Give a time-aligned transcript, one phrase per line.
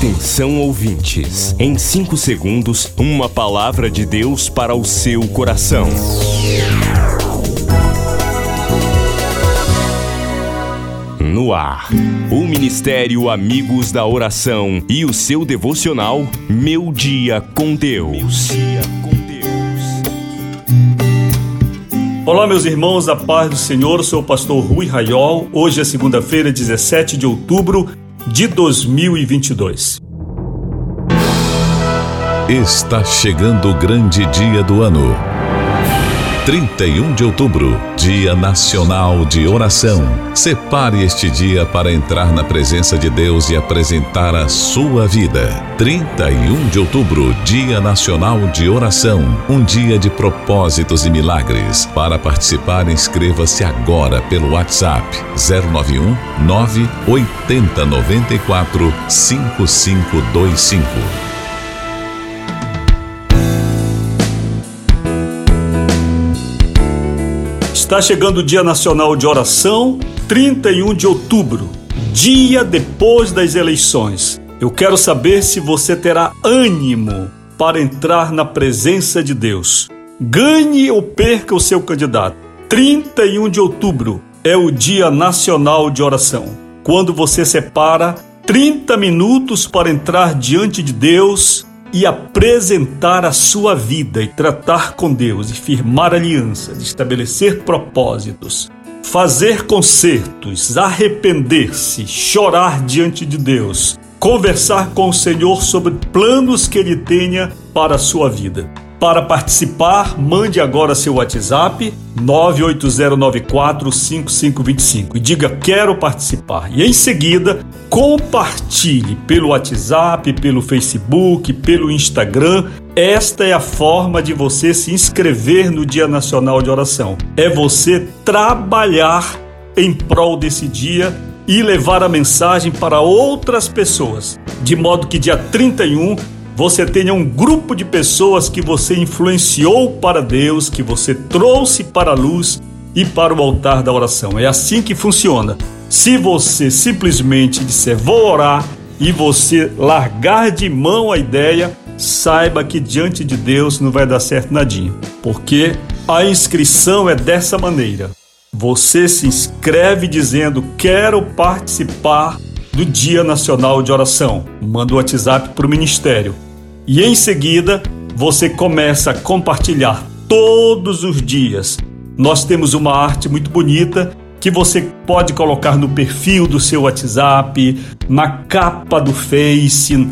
[0.00, 5.86] Atenção ouvintes, em 5 segundos, uma palavra de Deus para o seu coração.
[11.20, 11.90] No ar,
[12.30, 18.48] o Ministério Amigos da Oração e o seu devocional Meu Dia com Deus.
[22.24, 25.46] Olá, meus irmãos, a paz do Senhor, sou o pastor Rui Raiol.
[25.52, 27.86] Hoje é segunda-feira, 17 de outubro
[28.26, 30.00] de 2022.
[32.48, 35.29] Está chegando o grande dia do ano.
[36.50, 40.02] 31 de outubro, Dia Nacional de Oração.
[40.34, 45.48] Separe este dia para entrar na presença de Deus e apresentar a sua vida.
[45.78, 49.22] 31 de outubro, Dia Nacional de Oração.
[49.48, 51.86] Um dia de propósitos e milagres.
[51.94, 61.29] Para participar, inscreva-se agora pelo WhatsApp 091 980 94 5525.
[67.90, 71.68] Está chegando o Dia Nacional de Oração, 31 de outubro,
[72.12, 74.40] dia depois das eleições.
[74.60, 79.88] Eu quero saber se você terá ânimo para entrar na presença de Deus.
[80.20, 82.36] Ganhe ou perca o seu candidato.
[82.68, 86.56] 31 de outubro é o Dia Nacional de Oração.
[86.84, 88.14] Quando você separa
[88.46, 95.12] 30 minutos para entrar diante de Deus e apresentar a sua vida e tratar com
[95.12, 98.70] Deus e firmar alianças, estabelecer propósitos,
[99.02, 106.96] fazer concertos, arrepender-se, chorar diante de Deus, conversar com o Senhor sobre planos que ele
[106.96, 108.70] tenha para a sua vida.
[109.00, 116.70] Para participar, mande agora seu WhatsApp 980945525 e diga quero participar.
[116.70, 122.66] E em seguida, compartilhe pelo WhatsApp, pelo Facebook, pelo Instagram.
[122.94, 127.16] Esta é a forma de você se inscrever no Dia Nacional de Oração.
[127.38, 129.40] É você trabalhar
[129.78, 131.16] em prol desse dia
[131.48, 136.16] e levar a mensagem para outras pessoas, de modo que dia 31
[136.60, 142.10] você tenha um grupo de pessoas que você influenciou para Deus, que você trouxe para
[142.10, 142.60] a luz
[142.94, 144.38] e para o altar da oração.
[144.38, 145.56] É assim que funciona.
[145.88, 148.62] Se você simplesmente disser vou orar
[149.00, 154.20] e você largar de mão a ideia, saiba que diante de Deus não vai dar
[154.20, 154.92] certo nadinha,
[155.22, 155.74] porque
[156.06, 158.10] a inscrição é dessa maneira.
[158.52, 162.38] Você se inscreve dizendo quero participar
[162.70, 164.44] do Dia Nacional de Oração.
[164.60, 166.34] Manda o WhatsApp para o Ministério
[166.86, 167.82] e em seguida
[168.14, 171.78] você começa a compartilhar todos os dias.
[172.16, 177.78] Nós temos uma arte muito bonita que você pode colocar no perfil do seu WhatsApp,
[178.08, 180.08] na capa do Face,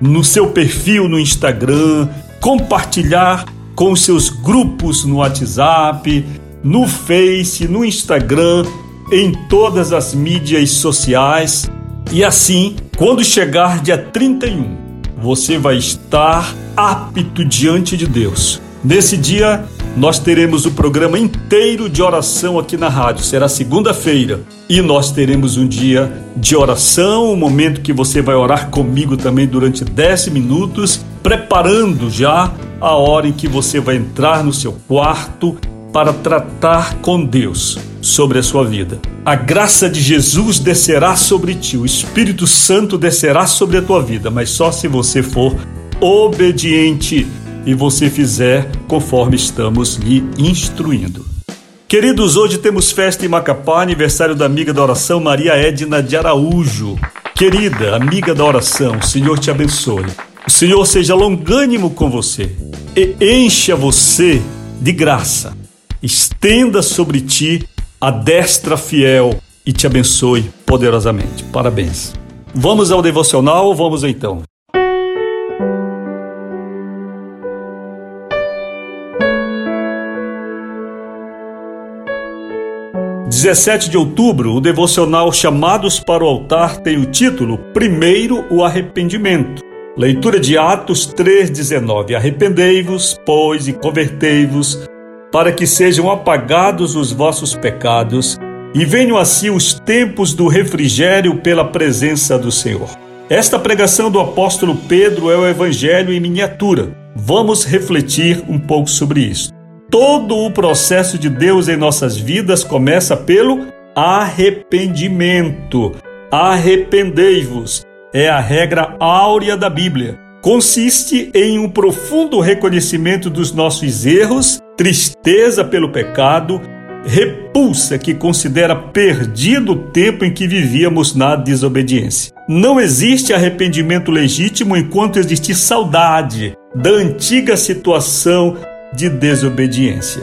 [0.00, 2.08] no seu perfil no Instagram,
[2.40, 3.44] compartilhar
[3.74, 6.24] com os seus grupos no WhatsApp,
[6.62, 8.64] no Face, no Instagram,
[9.12, 11.70] em todas as mídias sociais.
[12.12, 14.79] E assim, quando chegar dia 31,
[15.16, 18.60] você vai estar apto diante de Deus.
[18.82, 19.64] Nesse dia,
[19.96, 23.24] nós teremos o programa inteiro de oração aqui na rádio.
[23.24, 24.40] Será segunda-feira.
[24.68, 29.46] E nós teremos um dia de oração, um momento que você vai orar comigo também
[29.46, 35.56] durante 10 minutos, preparando já a hora em que você vai entrar no seu quarto
[35.92, 39.00] para tratar com Deus sobre a sua vida.
[39.24, 44.30] A graça de Jesus descerá sobre ti, o Espírito Santo descerá sobre a tua vida,
[44.30, 45.54] mas só se você for
[46.00, 47.26] obediente
[47.66, 51.24] e você fizer conforme estamos lhe instruindo.
[51.86, 56.96] Queridos, hoje temos festa em Macapá, aniversário da amiga da oração Maria Edna de Araújo.
[57.34, 60.06] Querida amiga da oração, o Senhor te abençoe.
[60.46, 62.50] O Senhor seja longânimo com você
[62.96, 64.40] e encha você
[64.80, 65.59] de graça.
[66.02, 67.68] Estenda sobre ti
[68.00, 71.44] a destra fiel e te abençoe poderosamente.
[71.44, 72.14] Parabéns.
[72.54, 74.42] Vamos ao devocional, vamos então.
[83.28, 89.62] Dezessete de outubro, o devocional Chamados para o Altar tem o título Primeiro o Arrependimento.
[89.98, 94.88] Leitura de Atos 3,19 Arrependei-vos, pois, e convertei-vos
[95.32, 98.38] para que sejam apagados os vossos pecados
[98.74, 102.88] e venham assim os tempos do refrigério pela presença do Senhor.
[103.28, 106.96] Esta pregação do apóstolo Pedro é o evangelho em miniatura.
[107.14, 109.52] Vamos refletir um pouco sobre isso.
[109.90, 115.92] Todo o processo de Deus em nossas vidas começa pelo arrependimento.
[116.30, 117.84] Arrependei-vos.
[118.12, 120.18] é a regra áurea da Bíblia.
[120.40, 126.58] Consiste em um profundo reconhecimento dos nossos erros, tristeza pelo pecado,
[127.04, 132.32] repulsa que considera perdido o tempo em que vivíamos na desobediência.
[132.48, 138.56] Não existe arrependimento legítimo enquanto existir saudade da antiga situação
[138.94, 140.22] de desobediência.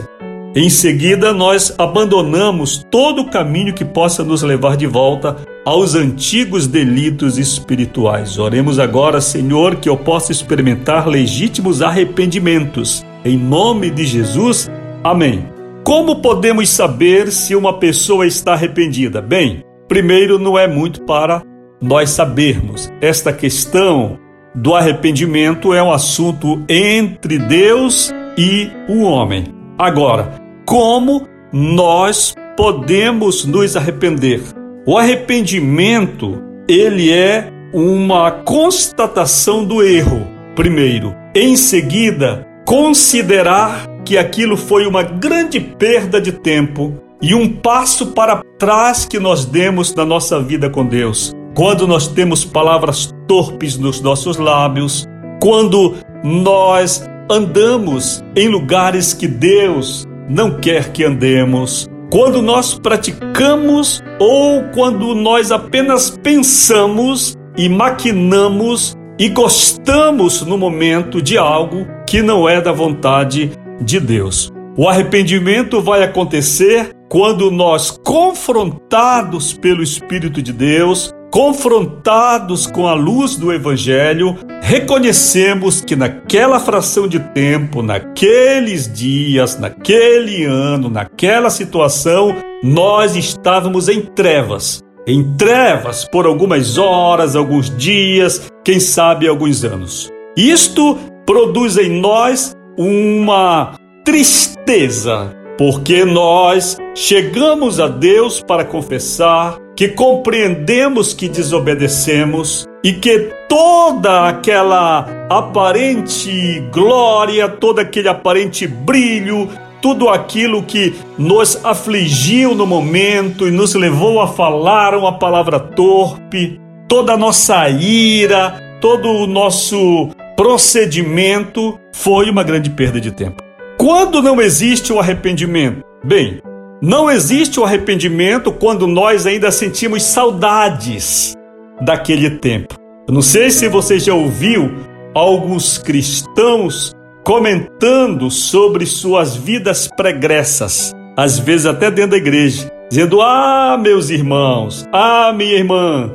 [0.56, 6.66] Em seguida, nós abandonamos todo o caminho que possa nos levar de volta aos antigos
[6.66, 8.38] delitos espirituais.
[8.38, 13.06] Oremos agora, Senhor, que eu possa experimentar legítimos arrependimentos.
[13.24, 14.70] Em nome de Jesus,
[15.02, 15.44] amém.
[15.84, 19.20] Como podemos saber se uma pessoa está arrependida?
[19.20, 21.42] Bem, primeiro, não é muito para
[21.80, 22.92] nós sabermos.
[23.00, 24.18] Esta questão
[24.54, 29.46] do arrependimento é um assunto entre Deus e o homem.
[29.76, 30.34] Agora,
[30.64, 34.42] como nós podemos nos arrepender?
[34.86, 41.14] O arrependimento, ele é uma constatação do erro, primeiro.
[41.34, 46.92] Em seguida, considerar que aquilo foi uma grande perda de tempo
[47.22, 51.32] e um passo para trás que nós demos na nossa vida com Deus.
[51.54, 55.06] Quando nós temos palavras torpes nos nossos lábios,
[55.40, 64.62] quando nós andamos em lugares que Deus não quer que andemos, quando nós praticamos ou
[64.74, 72.60] quando nós apenas pensamos e maquinamos e gostamos no momento de algo que não é
[72.60, 73.50] da vontade
[73.80, 74.52] de Deus.
[74.76, 83.36] O arrependimento vai acontecer quando nós, confrontados pelo Espírito de Deus, confrontados com a luz
[83.36, 93.16] do Evangelho, reconhecemos que naquela fração de tempo, naqueles dias, naquele ano, naquela situação, nós
[93.16, 94.80] estávamos em trevas.
[95.08, 100.12] Em trevas por algumas horas, alguns dias, quem sabe alguns anos.
[100.36, 103.72] Isto produz em nós uma
[104.04, 114.28] tristeza, porque nós chegamos a Deus para confessar que compreendemos que desobedecemos e que toda
[114.28, 119.48] aquela aparente glória, todo aquele aparente brilho,
[119.80, 126.60] tudo aquilo que nos afligiu no momento e nos levou a falar uma palavra torpe,
[126.88, 133.42] toda a nossa ira, todo o nosso procedimento foi uma grande perda de tempo.
[133.76, 135.82] Quando não existe o arrependimento?
[136.04, 136.40] Bem,
[136.80, 141.34] não existe o arrependimento quando nós ainda sentimos saudades
[141.80, 142.74] daquele tempo.
[143.06, 144.74] Eu não sei se você já ouviu
[145.14, 146.92] alguns cristãos
[147.28, 154.88] comentando sobre suas vidas pregressas, às vezes até dentro da igreja, dizendo: Ah, meus irmãos,
[154.90, 156.10] ah, minha irmã,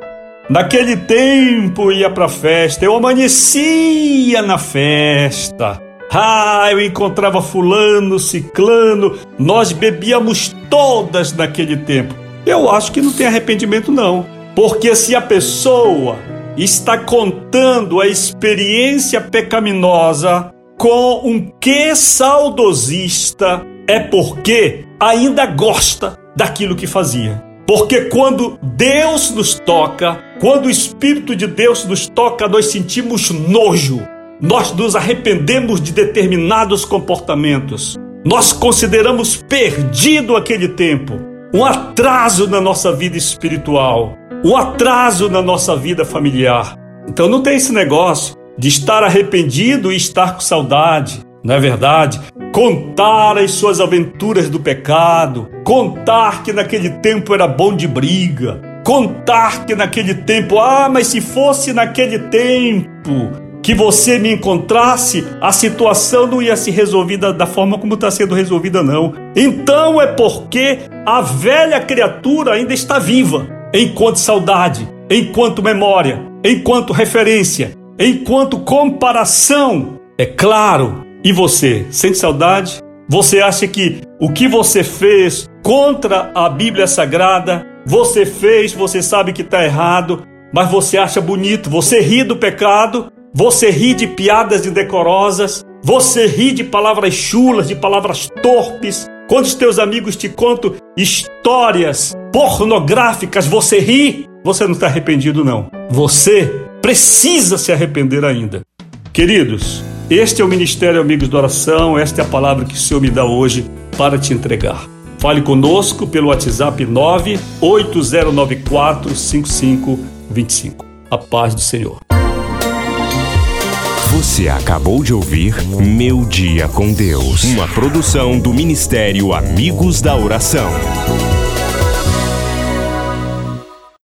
[0.49, 5.79] naquele tempo ia para festa, eu amanhecia na festa.
[6.11, 12.15] Ah, eu encontrava fulano, ciclano, nós bebíamos todas naquele tempo.
[12.43, 14.25] Eu acho que não tem arrependimento não,
[14.55, 16.17] porque se a pessoa
[16.57, 20.51] está contando a experiência pecaminosa
[20.83, 27.41] com um que saudosista, é porque ainda gosta daquilo que fazia.
[27.65, 34.05] Porque quando Deus nos toca, quando o Espírito de Deus nos toca, nós sentimos nojo,
[34.41, 37.97] nós nos arrependemos de determinados comportamentos.
[38.25, 41.13] Nós consideramos perdido aquele tempo,
[41.53, 46.75] um atraso na nossa vida espiritual, um atraso na nossa vida familiar.
[47.07, 52.19] Então não tem esse negócio de estar arrependido e estar com saudade, não é verdade?
[52.51, 59.65] Contar as suas aventuras do pecado, contar que naquele tempo era bom de briga, contar
[59.65, 63.31] que naquele tempo, ah, mas se fosse naquele tempo,
[63.63, 68.35] que você me encontrasse, a situação não ia se resolvida da forma como está sendo
[68.35, 69.13] resolvida, não.
[69.35, 77.71] Então é porque a velha criatura ainda está viva, enquanto saudade, enquanto memória, enquanto referência,
[77.99, 79.99] enquanto comparação.
[80.17, 81.05] É claro.
[81.23, 82.81] E você, sente saudade?
[83.09, 89.33] Você acha que o que você fez contra a Bíblia Sagrada, você fez, você sabe
[89.33, 90.23] que está errado,
[90.53, 96.51] mas você acha bonito, você ri do pecado, você ri de piadas indecorosas, você ri
[96.51, 99.07] de palavras chulas, de palavras torpes.
[99.27, 104.25] Quando os teus amigos te contam histórias pornográficas, você ri.
[104.43, 105.69] Você não está arrependido, não.
[105.89, 108.61] Você precisa se arrepender ainda.
[109.13, 112.99] Queridos, este é o Ministério Amigos da Oração, esta é a palavra que o Senhor
[112.99, 113.65] me dá hoje
[113.97, 114.85] para te entregar.
[115.17, 120.85] Fale conosco pelo WhatsApp 98094 5525.
[121.09, 122.01] A paz do Senhor.
[124.11, 130.69] Você acabou de ouvir Meu Dia com Deus, uma produção do Ministério Amigos da Oração.